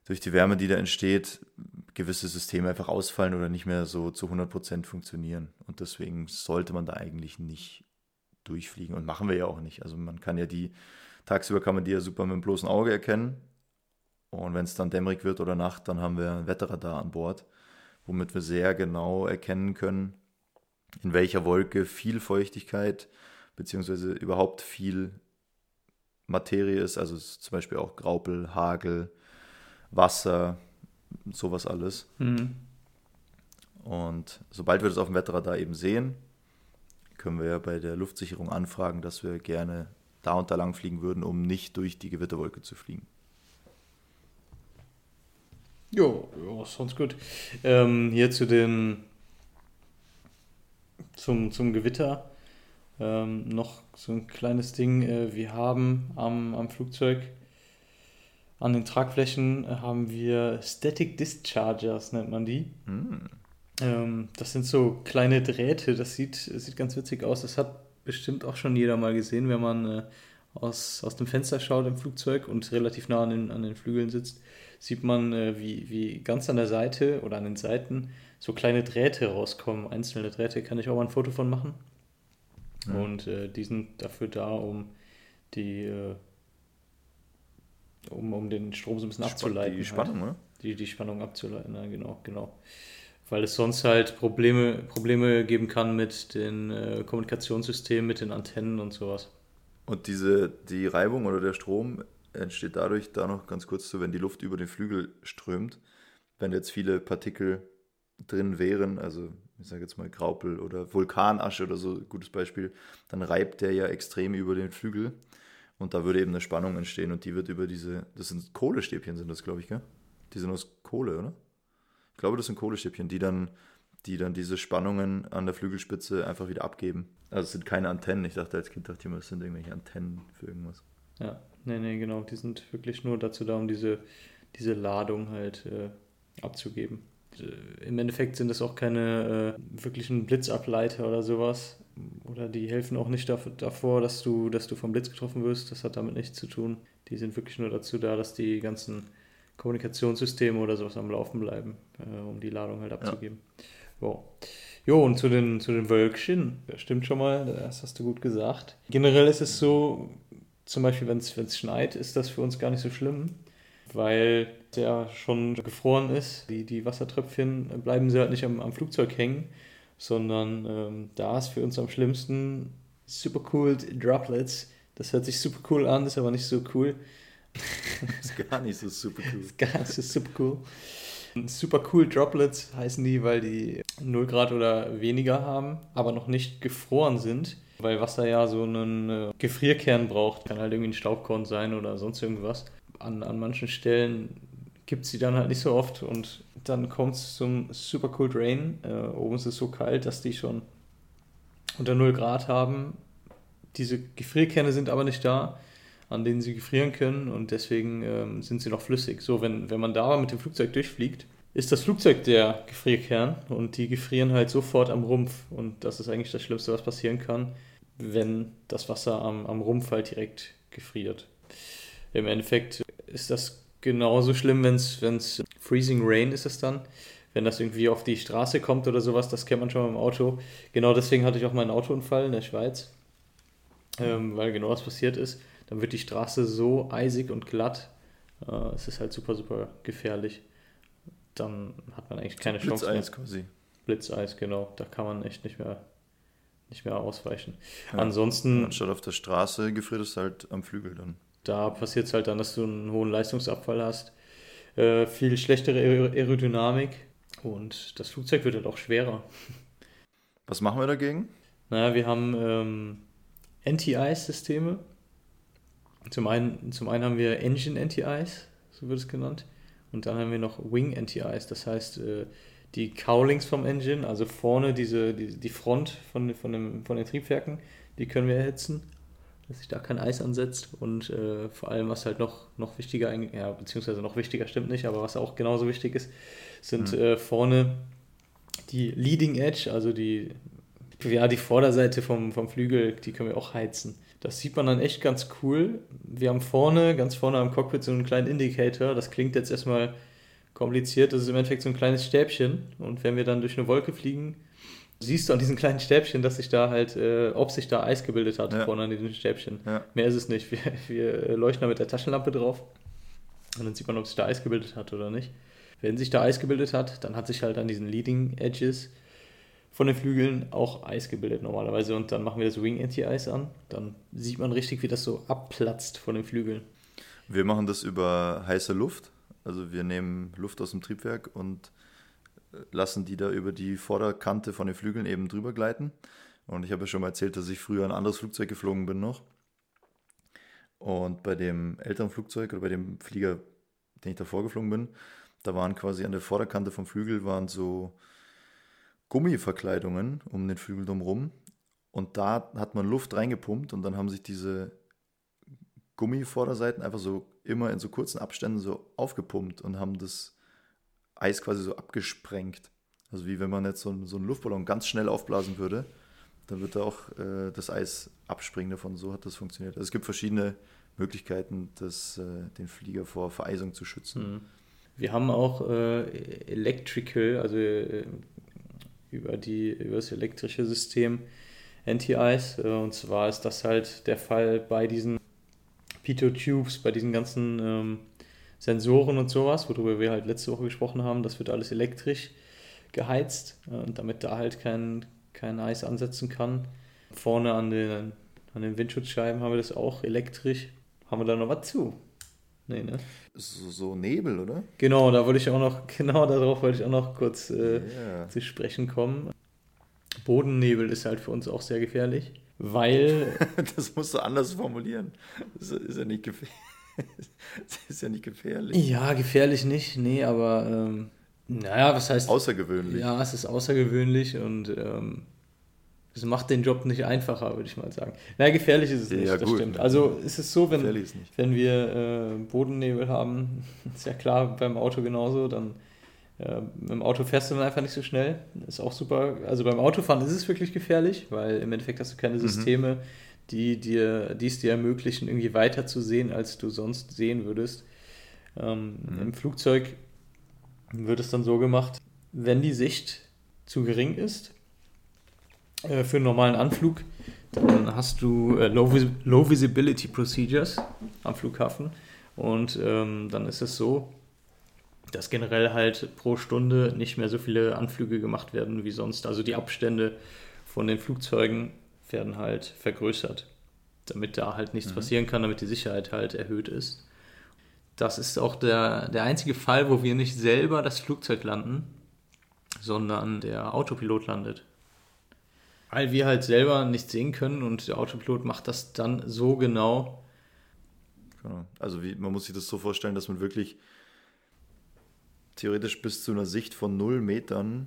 [0.06, 1.46] durch die Wärme, die da entsteht,
[1.94, 5.50] gewisse Systeme einfach ausfallen oder nicht mehr so zu 100% funktionieren.
[5.68, 7.84] Und deswegen sollte man da eigentlich nicht
[8.46, 9.84] durchfliegen und machen wir ja auch nicht.
[9.84, 10.72] Also man kann ja die,
[11.26, 13.38] tagsüber kann man die ja super mit dem bloßen Auge erkennen.
[14.30, 17.46] Und wenn es dann dämmerig wird oder Nacht, dann haben wir ein Wetterradar an Bord,
[18.06, 20.14] womit wir sehr genau erkennen können,
[21.02, 23.08] in welcher Wolke viel Feuchtigkeit
[23.56, 25.12] beziehungsweise überhaupt viel
[26.28, 26.98] Materie ist.
[26.98, 29.12] Also ist zum Beispiel auch Graupel, Hagel,
[29.92, 30.58] Wasser,
[31.32, 32.08] sowas alles.
[32.18, 32.56] Mhm.
[33.84, 36.16] Und sobald wir das auf dem Wetterradar eben sehen,
[37.18, 39.88] können wir ja bei der Luftsicherung anfragen, dass wir gerne
[40.22, 43.08] da und da lang fliegen würden, um nicht durch die Gewitterwolke zu fliegen.
[45.96, 47.16] Jo, jo sounds gut.
[47.64, 49.04] Ähm, hier zu den
[51.16, 52.32] zum, zum Gewitter
[53.00, 55.04] ähm, noch so ein kleines Ding.
[55.04, 57.22] Äh, wir haben am, am Flugzeug
[58.60, 62.72] an den Tragflächen äh, haben wir Static Dischargers, nennt man die.
[63.82, 67.44] Ähm, das sind so kleine Drähte, das sieht, sieht ganz witzig aus.
[67.44, 70.04] Das hat bestimmt auch schon jeder mal gesehen, wenn man äh,
[70.54, 74.10] aus, aus dem Fenster schaut im Flugzeug und relativ nah an den, an den Flügeln
[74.10, 74.42] sitzt,
[74.80, 78.84] sieht man, äh, wie, wie ganz an der Seite oder an den Seiten so kleine
[78.84, 79.88] Drähte rauskommen.
[79.88, 81.74] Einzelne Drähte kann ich auch mal ein Foto von machen.
[82.94, 84.90] Und äh, die sind dafür da, um
[85.54, 86.16] die äh,
[88.10, 89.78] um, um den Strom so ein bisschen abzuleiten.
[89.78, 90.24] Die Spannung, halt.
[90.24, 90.36] oder?
[90.62, 92.54] Die, die Spannung abzuleiten, ja, genau, genau.
[93.30, 98.80] Weil es sonst halt Probleme, Probleme geben kann mit den äh, Kommunikationssystemen, mit den Antennen
[98.80, 99.30] und sowas.
[99.86, 104.12] Und diese, die Reibung oder der Strom entsteht dadurch, da noch ganz kurz so, wenn
[104.12, 105.80] die Luft über den Flügel strömt,
[106.40, 107.68] wenn jetzt viele Partikel
[108.20, 112.74] drin wären, also ich sage jetzt mal Graupel oder Vulkanasche oder so, gutes Beispiel,
[113.10, 115.14] dann reibt der ja extrem über den Flügel
[115.78, 119.18] und da würde eben eine Spannung entstehen und die wird über diese, das sind Kohlestäbchen
[119.18, 119.82] sind das, glaube ich, gell?
[120.34, 121.34] Die sind aus Kohle, oder?
[122.12, 123.50] Ich glaube, das sind Kohlestäbchen, die dann,
[124.06, 127.08] die dann diese Spannungen an der Flügelspitze einfach wieder abgeben.
[127.30, 128.26] Also es sind keine Antennen.
[128.26, 130.84] Ich dachte als Kind, dachte ich immer, es sind irgendwelche Antennen für irgendwas.
[131.20, 132.22] Ja, nee, nee, genau.
[132.22, 134.00] Die sind wirklich nur dazu da, um diese,
[134.56, 135.90] diese Ladung halt äh,
[136.42, 137.00] abzugeben.
[137.40, 141.80] Äh, Im Endeffekt sind das auch keine äh, wirklichen Blitzableiter oder sowas.
[142.24, 145.72] Oder die helfen auch nicht dav- davor, dass du, dass du vom Blitz getroffen wirst.
[145.72, 146.78] Das hat damit nichts zu tun.
[147.10, 149.08] Die sind wirklich nur dazu da, dass die ganzen
[149.58, 153.40] Kommunikationssysteme oder sowas am Laufen bleiben, äh, um die Ladung halt abzugeben.
[154.04, 154.24] Jo.
[154.86, 158.22] Jo, und zu den, zu den Wölkchen, das stimmt schon mal, das hast du gut
[158.22, 158.76] gesagt.
[158.90, 160.10] Generell ist es so,
[160.66, 163.36] zum Beispiel, wenn es schneit, ist das für uns gar nicht so schlimm,
[163.94, 166.50] weil ja schon gefroren ist.
[166.50, 169.48] Die, die Wassertröpfchen bleiben sie halt nicht am, am Flugzeug hängen,
[169.98, 172.74] sondern ähm, da ist für uns am schlimmsten
[173.06, 174.70] Supercooled Droplets.
[174.96, 176.96] Das hört sich super cool an, ist aber nicht so cool.
[178.20, 179.44] Ist gar nicht so super cool.
[179.58, 180.58] Gar nicht so super cool.
[181.48, 186.62] Super cool Droplets heißen die, weil die 0 Grad oder weniger haben, aber noch nicht
[186.62, 190.46] gefroren sind, weil Wasser ja so einen äh, Gefrierkern braucht.
[190.46, 192.66] Kann halt irgendwie ein Staubkorn sein oder sonst irgendwas.
[193.00, 194.40] An, an manchen Stellen
[194.86, 198.36] gibt es die dann halt nicht so oft und dann kommt es zum Super Cold
[198.36, 198.80] Rain.
[198.84, 200.62] Äh, oben ist es so kalt, dass die schon
[201.78, 202.98] unter 0 Grad haben.
[203.76, 205.58] Diese Gefrierkerne sind aber nicht da,
[206.14, 209.22] an denen sie gefrieren können und deswegen ähm, sind sie noch flüssig.
[209.22, 213.78] So, wenn, wenn man da mit dem Flugzeug durchfliegt, ist das Flugzeug der Gefrierkern und
[213.78, 217.54] die gefrieren halt sofort am Rumpf und das ist eigentlich das Schlimmste, was passieren kann,
[217.98, 221.28] wenn das Wasser am, am Rumpf halt direkt gefriert.
[222.14, 226.82] Im Endeffekt ist das genauso schlimm, wenn es Freezing Rain ist es dann,
[227.34, 230.38] wenn das irgendwie auf die Straße kommt oder sowas, das kennt man schon im Auto.
[230.74, 232.92] Genau deswegen hatte ich auch meinen Autounfall in der Schweiz,
[234.00, 235.42] ähm, weil genau das passiert ist.
[235.68, 237.90] Dann wird die Straße so eisig und glatt,
[238.48, 240.42] äh, es ist halt super, super gefährlich.
[241.36, 242.94] Dann hat man eigentlich keine Chance mehr.
[242.94, 243.46] Blitzeis quasi.
[243.86, 244.72] Blitzeis, genau.
[244.76, 245.84] Da kann man echt nicht mehr,
[246.70, 247.58] nicht mehr ausweichen.
[247.92, 248.00] Ja.
[248.00, 251.16] Ansonsten, Anstatt auf der Straße gefriert es halt am Flügel dann.
[251.44, 254.14] da passiert es halt dann, dass du einen hohen Leistungsabfall hast.
[254.76, 256.92] Äh, viel schlechtere Aer- Aerodynamik
[257.44, 259.24] und das Flugzeug wird halt auch schwerer.
[260.48, 261.30] Was machen wir dagegen?
[261.70, 262.98] Naja, wir haben ähm,
[263.66, 264.80] Anti-Ice-Systeme.
[266.10, 269.46] Zum einen, zum einen haben wir Engine Anti-Ice, so wird es genannt.
[269.92, 272.26] Und dann haben wir noch Wing Anti-Ice, das heißt, äh,
[272.76, 277.06] die Cowlings vom Engine, also vorne diese, die, die Front von, von, dem, von den
[277.06, 277.60] Triebwerken,
[277.98, 278.82] die können wir erhitzen,
[279.48, 280.70] dass sich da kein Eis ansetzt.
[280.80, 284.86] Und äh, vor allem, was halt noch, noch wichtiger, ja, beziehungsweise noch wichtiger stimmt nicht,
[284.86, 286.10] aber was auch genauso wichtig ist,
[286.62, 287.76] sind äh, vorne
[288.72, 290.32] die Leading Edge, also die,
[291.04, 293.96] ja, die Vorderseite vom, vom Flügel, die können wir auch heizen.
[294.24, 295.80] Das sieht man dann echt ganz cool.
[296.04, 298.96] Wir haben vorne, ganz vorne am Cockpit so einen kleinen Indicator.
[298.96, 299.94] Das klingt jetzt erstmal
[300.54, 301.12] kompliziert.
[301.12, 302.64] Das ist im Endeffekt so ein kleines Stäbchen.
[302.80, 304.38] Und wenn wir dann durch eine Wolke fliegen,
[305.02, 308.06] siehst du an diesem kleinen Stäbchen, dass sich da halt, äh, ob sich da Eis
[308.06, 308.64] gebildet hat Ja.
[308.64, 309.60] vorne an diesem Stäbchen.
[309.66, 309.84] Ja.
[309.94, 310.50] Mehr ist es nicht.
[310.52, 312.64] Wir, wir leuchten da mit der Taschenlampe drauf.
[313.60, 315.32] Und dann sieht man, ob sich da Eis gebildet hat oder nicht.
[315.82, 318.90] Wenn sich da Eis gebildet hat, dann hat sich halt an diesen Leading Edges
[319.74, 321.96] von den Flügeln auch Eis gebildet normalerweise.
[321.96, 323.50] Und dann machen wir das Wing Anti-Ice an.
[323.70, 326.62] Dann sieht man richtig, wie das so abplatzt von den Flügeln.
[327.28, 329.12] Wir machen das über heiße Luft.
[329.44, 331.72] Also wir nehmen Luft aus dem Triebwerk und
[332.54, 335.92] äh, lassen die da über die Vorderkante von den Flügeln eben drüber gleiten.
[336.46, 339.00] Und ich habe ja schon mal erzählt, dass ich früher ein anderes Flugzeug geflogen bin
[339.00, 339.24] noch.
[340.78, 343.40] Und bei dem älteren Flugzeug oder bei dem Flieger,
[344.04, 344.90] den ich davor geflogen bin,
[345.44, 347.94] Da waren quasi an der Vorderkante vom Flügel waren so
[349.14, 351.30] Gummiverkleidungen um den Flügel drumherum.
[351.92, 354.72] Und da hat man Luft reingepumpt und dann haben sich diese
[355.98, 360.36] Gummivorderseiten einfach so immer in so kurzen Abständen so aufgepumpt und haben das
[361.14, 362.72] Eis quasi so abgesprengt.
[363.12, 365.86] Also wie wenn man jetzt so, einen- so einen Luftballon ganz schnell aufblasen würde,
[366.48, 368.98] dann wird da auch äh, das Eis abspringen davon.
[368.98, 369.76] So hat das funktioniert.
[369.78, 370.56] Also es gibt verschiedene
[370.98, 374.42] Möglichkeiten, das, äh, den Flieger vor Vereisung zu schützen.
[374.98, 376.04] Wir haben auch äh,
[376.48, 378.06] Electrical, also äh,
[379.14, 381.20] über, die, über das elektrische System
[381.86, 382.62] Anti-Ice.
[382.62, 385.20] Äh, und zwar ist das halt der Fall bei diesen
[386.04, 388.00] Pitot-Tubes, bei diesen ganzen ähm,
[388.60, 391.24] Sensoren und sowas, worüber wir halt letzte Woche gesprochen haben.
[391.24, 392.32] Das wird alles elektrisch
[392.92, 396.68] geheizt, äh, und damit da halt kein, kein Eis ansetzen kann.
[397.12, 398.14] Vorne an den,
[398.54, 400.70] an den Windschutzscheiben haben wir das auch elektrisch.
[401.10, 401.94] Haben wir da noch was zu?
[402.68, 402.98] Nee, ne?
[403.34, 404.64] So, so Nebel, oder?
[404.78, 408.30] Genau, da wollte ich auch noch, genau darauf wollte ich auch noch kurz äh, Ja.
[408.30, 409.32] zu sprechen kommen.
[410.26, 413.34] Bodennebel ist halt für uns auch sehr gefährlich, weil,
[413.76, 415.12] Das musst du anders formulieren.
[415.56, 416.56] Das ist ja nicht gefährlich.
[417.68, 418.88] Das ist ja nicht gefährlich.
[418.88, 421.10] ja, gefährlich nicht, nee, aber ähm,
[421.48, 423.02] naja, was heißt, Außergewöhnlich.
[423.02, 425.24] ja, es ist außergewöhnlich und ähm,
[426.16, 428.14] es macht den Job nicht einfacher, würde ich mal sagen.
[428.38, 429.58] Naja, gefährlich ist es nicht, Ja, das gut.
[429.58, 429.80] stimmt.
[429.80, 430.84] Also es ist so, wenn,
[431.38, 433.64] wenn wir äh, Bodennebel haben,
[433.96, 435.74] ist ja klar, beim Auto genauso, dann
[436.38, 438.40] äh, dem Auto fährst du dann einfach nicht so schnell.
[438.68, 439.38] Ist auch super.
[439.48, 442.98] Also beim Autofahren ist es wirklich gefährlich, weil im Endeffekt hast du keine Systeme,
[443.50, 447.86] die dir, die es dir ermöglichen, irgendwie weiter zu sehen, als du sonst sehen würdest.
[448.56, 449.96] Ähm, Im Flugzeug
[450.92, 451.98] wird es dann so gemacht,
[452.32, 453.22] wenn die Sicht
[453.66, 454.54] zu gering ist
[455.84, 457.02] äh, für einen normalen Anflug,
[457.52, 460.78] dann hast du äh, Low, Vis Low Visibility Procedures
[461.24, 461.92] am Flughafen
[462.36, 464.10] und ähm, dann ist es so,
[465.12, 469.28] dass generell halt pro Stunde nicht mehr so viele Anflüge gemacht werden wie sonst.
[469.28, 470.18] Also die Abstände
[470.66, 471.72] von den Flugzeugen
[472.10, 473.46] werden halt vergrößert,
[474.06, 477.06] damit da halt nichts passieren kann, damit die Sicherheit halt erhöht ist.
[477.96, 481.84] Das ist auch der, der einzige Fall, wo wir nicht selber das Flugzeug landen,
[482.82, 484.64] sondern der Autopilot landet.
[485.94, 490.24] Weil wir halt selber nicht sehen können und der Autopilot macht das dann so genau.
[491.44, 491.68] Genau.
[491.78, 493.78] Also wie, man muss sich das so vorstellen, dass man wirklich
[495.56, 497.86] theoretisch bis zu einer Sicht von null Metern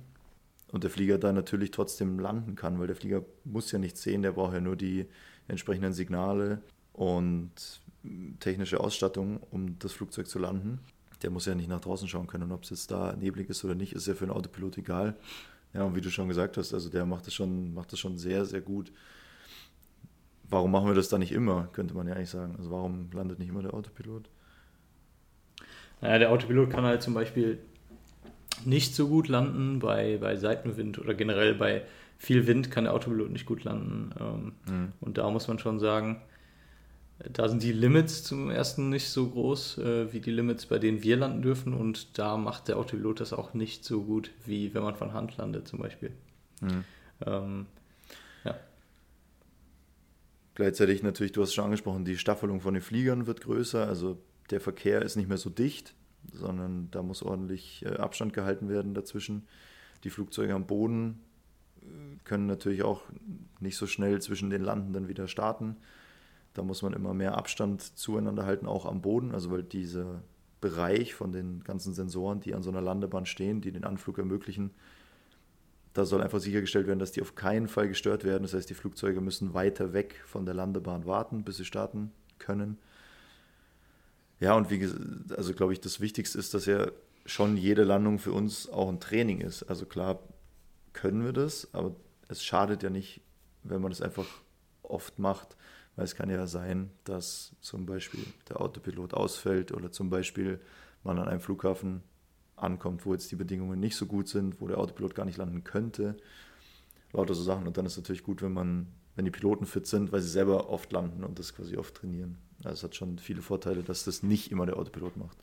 [0.71, 4.21] und der Flieger da natürlich trotzdem landen kann, weil der Flieger muss ja nichts sehen,
[4.21, 5.07] der braucht ja nur die
[5.49, 6.61] entsprechenden Signale
[6.93, 7.51] und
[8.39, 10.79] technische Ausstattung, um das Flugzeug zu landen.
[11.23, 13.65] Der muss ja nicht nach draußen schauen können und ob es jetzt da neblig ist
[13.65, 15.17] oder nicht, ist ja für einen Autopilot egal.
[15.73, 18.17] Ja, und wie du schon gesagt hast, also der macht das schon, macht das schon
[18.17, 18.91] sehr, sehr gut.
[20.49, 22.55] Warum machen wir das dann nicht immer, könnte man ja eigentlich sagen.
[22.57, 24.29] Also warum landet nicht immer der Autopilot?
[26.01, 27.59] Naja, der Autopilot kann halt zum Beispiel
[28.65, 31.83] nicht so gut landen bei, bei Seitenwind oder generell bei
[32.17, 34.53] viel Wind kann der Autopilot nicht gut landen.
[34.67, 36.21] Ähm, Und da muss man schon sagen,
[37.19, 41.01] da sind die Limits zum ersten nicht so groß äh, wie die Limits, bei denen
[41.01, 41.73] wir landen dürfen.
[41.73, 45.37] Und da macht der Autopilot das auch nicht so gut, wie wenn man von Hand
[45.37, 46.11] landet zum Beispiel.
[47.25, 47.65] Ähm,
[48.43, 48.55] ja.
[50.55, 54.21] Gleichzeitig natürlich, du hast es schon angesprochen, die Staffelung von den Fliegern wird größer, also
[54.49, 55.93] der Verkehr ist nicht mehr so dicht,
[56.33, 59.47] sondern da muss ordentlich äh, Abstand gehalten werden dazwischen.
[60.03, 61.19] Die Flugzeuge am Boden
[61.81, 61.85] äh,
[62.23, 63.01] können natürlich auch
[63.59, 65.77] nicht so schnell zwischen den Landenden wieder starten.
[66.57, 70.23] Da muss man immer mehr Abstand zueinander halten, auch am Boden, also weil dieser
[70.59, 74.71] Bereich von den ganzen Sensoren, die an so einer Landebahn stehen, die den Anflug ermöglichen,
[75.93, 78.41] da soll einfach sichergestellt werden, dass die auf keinen Fall gestört werden.
[78.41, 82.79] Das heißt, die Flugzeuge müssen weiter weg von der Landebahn warten, bis sie starten können.
[84.39, 84.99] Ja, und wie gesagt,
[85.37, 86.87] also glaube ich, das Wichtigste ist, dass ja
[87.27, 89.61] schon jede Landung für uns auch ein Training ist.
[89.61, 90.17] Also klar
[90.93, 91.95] können wir das, aber
[92.29, 93.21] es schadet ja nicht,
[93.61, 94.25] wenn man das einfach
[94.81, 95.55] oft macht,
[95.97, 100.61] weil es kann ja sein, dass zum Beispiel der Autopilot ausfällt oder zum Beispiel
[101.03, 102.03] man an einem Flughafen
[102.55, 105.63] ankommt, wo jetzt die Bedingungen nicht so gut sind, wo der Autopilot gar nicht landen
[105.63, 106.15] könnte.
[107.13, 107.67] Lauter so Sachen.
[107.67, 110.29] Und dann ist es natürlich gut, wenn man, wenn die Piloten fit sind, weil sie
[110.29, 112.37] selber oft landen und das quasi oft trainieren.
[112.59, 115.37] Also es hat schon viele Vorteile, dass das nicht immer der Autopilot macht.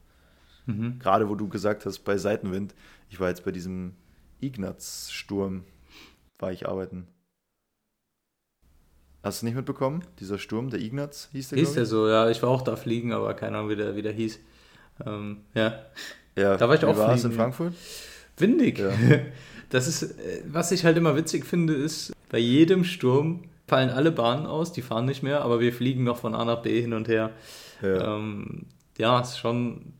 [1.00, 2.74] Gerade wo du gesagt hast, bei Seitenwind,
[3.10, 3.96] ich war jetzt bei diesem
[4.40, 5.64] Ignaz-Sturm,
[6.38, 7.08] war ich arbeiten.
[9.24, 10.04] Hast du nicht mitbekommen?
[10.20, 13.12] Dieser Sturm, der Ignaz hieß der, Hieß der so, ja, ich war auch da fliegen,
[13.14, 14.38] aber keine Ahnung, wie der, wie der hieß.
[15.06, 15.78] Ähm, ja.
[16.36, 17.42] Ja, Da war ich wie auch war es fliegen, in ja.
[17.42, 17.74] Frankfurt?
[18.36, 18.78] Windig.
[18.78, 18.92] Ja.
[19.70, 24.12] Das ist, äh, was ich halt immer witzig finde, ist, bei jedem Sturm fallen alle
[24.12, 26.92] Bahnen aus, die fahren nicht mehr, aber wir fliegen noch von A nach B hin
[26.92, 27.30] und her.
[27.82, 28.14] Ja.
[28.16, 28.66] Ähm,
[28.98, 29.94] ja, ist schon,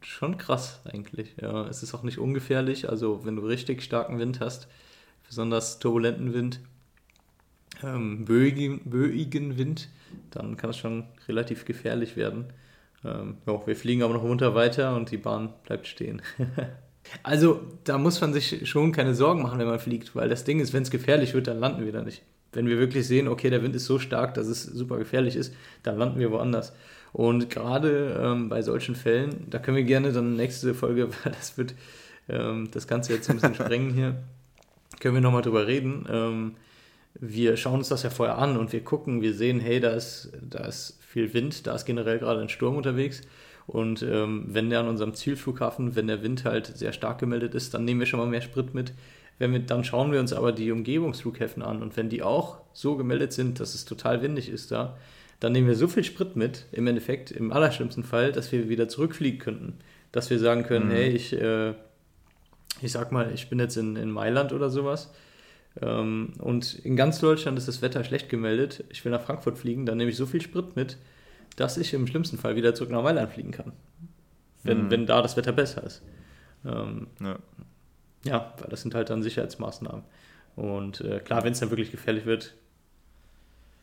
[0.00, 1.34] schon krass eigentlich.
[1.40, 2.88] Ja, es ist auch nicht ungefährlich.
[2.88, 4.68] Also wenn du richtig starken Wind hast,
[5.26, 6.60] besonders turbulenten Wind,
[7.82, 9.88] ähm, böigen, böigen Wind,
[10.30, 12.46] dann kann es schon relativ gefährlich werden.
[13.04, 16.22] Ähm, ja, wir fliegen aber noch munter weiter und die Bahn bleibt stehen.
[17.22, 20.60] also da muss man sich schon keine Sorgen machen, wenn man fliegt, weil das Ding
[20.60, 22.22] ist, wenn es gefährlich wird, dann landen wir da nicht.
[22.52, 25.54] Wenn wir wirklich sehen, okay, der Wind ist so stark, dass es super gefährlich ist,
[25.82, 26.72] dann landen wir woanders.
[27.12, 31.58] Und gerade ähm, bei solchen Fällen, da können wir gerne dann nächste Folge, weil das
[31.58, 31.74] wird
[32.28, 34.16] ähm, das Ganze jetzt ein bisschen sprengen hier,
[35.00, 36.06] können wir nochmal drüber reden.
[36.10, 36.56] Ähm,
[37.20, 40.32] wir schauen uns das ja vorher an und wir gucken, wir sehen, hey, da ist,
[40.42, 43.22] da ist viel Wind, da ist generell gerade ein Sturm unterwegs.
[43.66, 47.72] Und ähm, wenn der an unserem Zielflughafen, wenn der Wind halt sehr stark gemeldet ist,
[47.72, 48.92] dann nehmen wir schon mal mehr Sprit mit.
[49.38, 52.96] Wenn wir, dann schauen wir uns aber die Umgebungsflughäfen an und wenn die auch so
[52.96, 54.96] gemeldet sind, dass es total windig ist da,
[55.40, 58.88] dann nehmen wir so viel Sprit mit, im Endeffekt, im allerschlimmsten Fall, dass wir wieder
[58.88, 59.78] zurückfliegen könnten.
[60.12, 60.92] Dass wir sagen können, Mhm.
[60.92, 61.70] hey, ich, äh,
[62.82, 65.12] ich sag mal, ich bin jetzt in, in Mailand oder sowas
[65.80, 68.84] und in ganz Deutschland ist das Wetter schlecht gemeldet.
[68.90, 70.98] Ich will nach Frankfurt fliegen, dann nehme ich so viel Sprit mit,
[71.56, 73.72] dass ich im schlimmsten Fall wieder zurück nach Mailand fliegen kann.
[74.62, 74.90] Wenn, Mhm.
[74.90, 76.02] wenn da das Wetter besser ist.
[76.64, 77.38] Ähm, Ja.
[78.24, 80.02] ja, weil das sind halt dann Sicherheitsmaßnahmen.
[80.56, 82.54] Und äh, klar, wenn es dann wirklich gefährlich wird,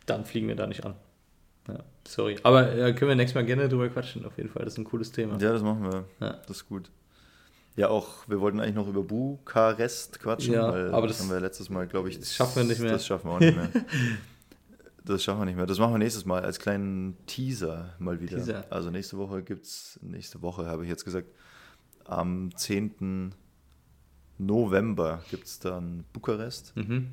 [0.06, 0.96] dann fliegen wir da nicht an.
[1.68, 2.38] Ja, sorry.
[2.44, 4.64] Aber äh, können wir nächstes Mal gerne drüber quatschen, auf jeden Fall.
[4.64, 5.34] Das ist ein cooles Thema.
[5.34, 6.06] ja, das machen wir.
[6.20, 6.34] Ja.
[6.48, 6.90] Das ist gut.
[7.78, 11.34] Ja, auch, wir wollten eigentlich noch über Bukarest quatschen, Ja, weil aber das, das- haben
[11.34, 12.20] wir letztes Mal, glaube ich.
[12.20, 12.92] das schaffen wir nicht mehr.
[12.92, 13.70] Das schaffen wir auch nicht mehr.
[15.06, 15.66] das schaffen wir nicht mehr.
[15.66, 18.38] Das machen wir nächstes Mal als kleinen Teaser mal wieder.
[18.38, 18.66] Teaser.
[18.70, 21.28] Also nächste Woche gibt es, nächste Woche habe ich jetzt gesagt,
[22.06, 23.34] am 10.
[24.38, 26.76] November gibt es dann Bukarest.
[26.76, 27.12] Mhm.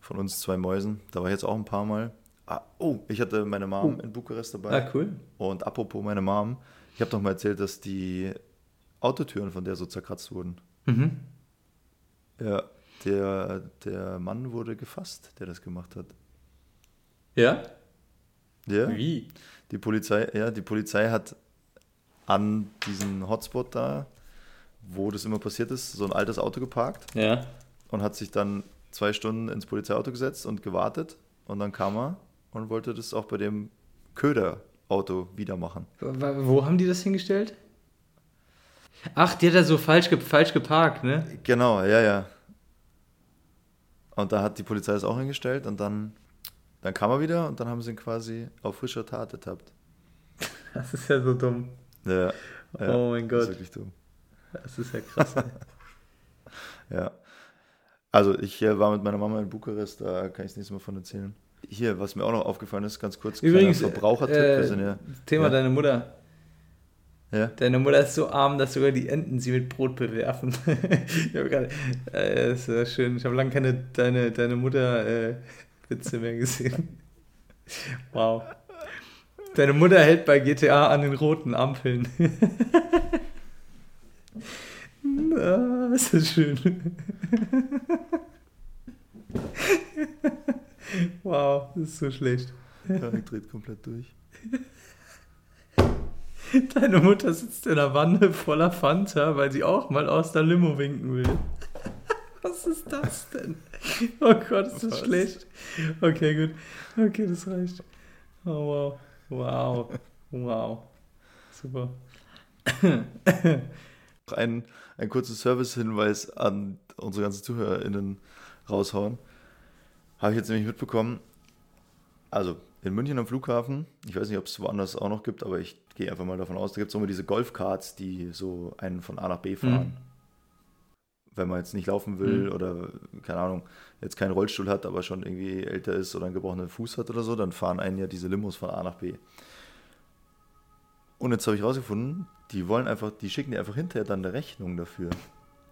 [0.00, 1.00] Von uns zwei Mäusen.
[1.10, 2.12] Da war ich jetzt auch ein paar Mal.
[2.46, 4.82] Ah, oh, ich hatte meine Mom in Bukarest dabei.
[4.84, 5.12] Ah, cool.
[5.36, 6.58] Und apropos meine Mom,
[6.94, 8.32] ich habe doch mal erzählt, dass die
[9.00, 10.56] Autotüren von der so zerkratzt wurden.
[10.86, 11.18] Mhm.
[12.40, 12.62] Ja,
[13.04, 16.06] der, der Mann wurde gefasst, der das gemacht hat.
[17.34, 17.62] Ja?
[18.66, 19.28] Ja, Wie?
[19.70, 21.36] die Polizei, ja, die Polizei hat
[22.26, 24.06] an diesen Hotspot da,
[24.88, 27.46] wo das immer passiert ist, so ein altes Auto geparkt Ja.
[27.90, 31.16] und hat sich dann zwei Stunden ins Polizeiauto gesetzt und gewartet.
[31.46, 32.16] Und dann kam er
[32.52, 33.70] und wollte das auch bei dem
[34.16, 35.86] Köderauto wieder machen.
[36.00, 37.54] Wo- Wo haben die das hingestellt?
[39.14, 41.24] Ach, die hat da so falsch, ge falsch geparkt, ne?
[41.42, 42.26] Genau, ja, ja.
[44.16, 46.12] Und da hat die Polizei es auch hingestellt und dann,
[46.80, 49.72] dann kam er wieder und dann haben sie ihn quasi auf frischer Tat ertappt.
[50.74, 51.68] Das ist ja so dumm.
[52.04, 52.32] Ja,
[52.80, 53.54] ja Oh mein Das ist Gott.
[53.54, 53.92] wirklich dumm.
[54.52, 55.34] Das ist ja krass.
[56.88, 57.10] Ja.
[58.12, 60.78] Also ich äh, war mit meiner Mama in Bukarest, da kann ich das nächste Mal
[60.78, 61.34] von erzählen.
[61.68, 64.36] Hier, was mir auch noch aufgefallen ist, ganz kurz, Übrigens, Verbrauchertipp.
[64.36, 65.50] äh, wir sind ja, Thema Ja.
[65.50, 66.14] deine Mutter.
[67.32, 70.54] Ja, Deine Mutter ist so arm, dass sogar die Enten sie mit Brot bewerfen.
[70.66, 71.68] ich habe gerade,
[72.12, 73.16] äh, das ist ja schön.
[73.16, 75.34] Ich habe lange keine deine, deine Mutter äh,
[75.88, 76.88] Witze mehr gesehen.
[78.12, 78.44] Wow.
[79.56, 82.06] Deine Mutter hält bei GTA an den roten Ampeln.
[85.36, 86.94] ah, ist das schön.
[91.24, 92.54] wow, das ist so schlecht.
[92.88, 94.14] Janik dreht komplett durch.
[96.74, 100.78] Deine Mutter sitzt in einer Wanne voller Fanta, weil sie auch mal aus der Limo
[100.78, 101.38] winken will.
[102.42, 103.56] Was ist das denn?
[104.20, 105.00] Oh Gott, ist das Was?
[105.00, 105.46] schlecht.
[106.00, 106.56] Okay, gut.
[106.96, 107.82] Okay, das reicht.
[108.44, 109.00] Oh, wow.
[109.28, 109.90] Wow.
[110.30, 110.78] Wow.
[111.50, 111.88] Super.
[114.28, 114.64] Noch ein,
[114.96, 118.18] ein kurzer Service-Hinweis an unsere ganzen ZuhörerInnen
[118.70, 119.18] raushauen.
[120.18, 121.20] Habe ich jetzt nämlich mitbekommen.
[122.30, 125.58] Also in München am Flughafen, ich weiß nicht, ob es woanders auch noch gibt, aber
[125.58, 129.02] ich gehe einfach mal davon aus, da gibt es immer diese Golfkarts, die so einen
[129.02, 129.96] von A nach B fahren.
[131.34, 132.52] Wenn man jetzt nicht laufen will Mhm.
[132.52, 132.88] oder,
[133.22, 133.62] keine Ahnung,
[134.00, 137.22] jetzt keinen Rollstuhl hat, aber schon irgendwie älter ist oder einen gebrochenen Fuß hat oder
[137.22, 139.14] so, dann fahren einen ja diese Limos von A nach B.
[141.18, 144.32] Und jetzt habe ich rausgefunden, die wollen einfach, die schicken dir einfach hinterher dann eine
[144.32, 145.10] Rechnung dafür.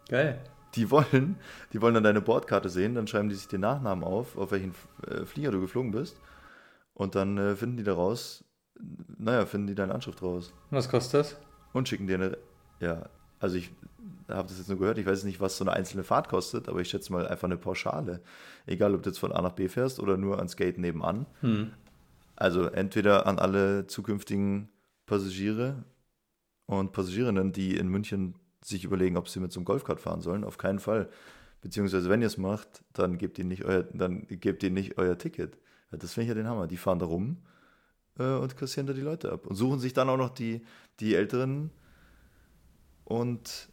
[0.09, 0.41] Geil.
[0.75, 1.37] Die wollen,
[1.73, 4.75] die wollen dann deine Bordkarte sehen, dann schreiben die sich den Nachnamen auf, auf welchen
[5.07, 6.19] äh, Flieger du geflogen bist.
[6.95, 8.45] Und dann äh, finden die daraus,
[9.19, 10.53] naja, finden die deine Anschrift raus.
[10.71, 11.37] Was kostet das?
[11.73, 12.39] Und schicken dir eine,
[12.81, 13.09] ja,
[13.41, 13.73] also ich
[14.29, 16.81] habe das jetzt nur gehört, ich weiß nicht, was so eine einzelne Fahrt kostet, aber
[16.81, 18.23] ich schätze mal einfach eine Pauschale.
[18.67, 21.27] Egal, ob du jetzt von A nach B fährst oder nur ans Gate nebenan.
[21.41, 21.73] Hm.
[22.37, 24.69] Also entweder an alle zukünftigen
[25.07, 25.85] Passagiere
[26.67, 30.45] und Passagierinnen, die in München sich überlegen, ob sie mit so einem Golfkart fahren sollen,
[30.45, 31.11] auf keinen Fall.
[31.61, 35.19] Beziehungsweise wenn ihr es macht, dann gebt ihnen nicht euer, dann gebt ihnen nicht euer
[35.19, 35.59] Ticket.
[35.95, 36.67] Ja, Das finde ich ja den Hammer.
[36.67, 37.37] Die fahren da rum
[38.19, 39.47] äh, und kassieren da die Leute ab.
[39.47, 40.65] Und suchen sich dann auch noch die,
[41.01, 41.71] die älteren
[43.05, 43.69] und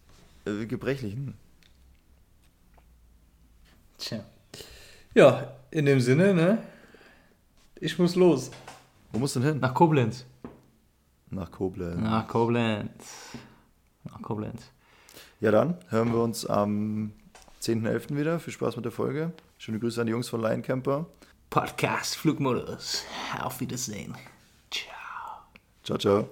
[0.46, 1.34] äh, Gebrechlichen.
[3.98, 4.24] Tja.
[5.14, 6.64] Ja, in dem Sinne, ne?
[7.76, 8.52] Ich muss los.
[9.12, 9.60] Wo musst du denn hin?
[9.60, 10.26] Nach Koblenz.
[11.30, 12.00] Nach Koblenz.
[12.00, 13.32] Nach Koblenz.
[14.04, 14.72] Nach Koblenz.
[15.40, 17.14] Ja, dann hören wir uns am
[17.62, 18.16] 10.11.
[18.16, 18.40] wieder.
[18.40, 19.34] Viel Spaß mit der Folge.
[19.58, 21.08] Schöne Grüße an die Jungs von Lion Camper.
[21.52, 23.04] Podcast Flugmodus.
[23.38, 24.16] Auf Wiedersehen.
[24.72, 25.44] Ciao.
[25.84, 26.32] Ciao, ciao.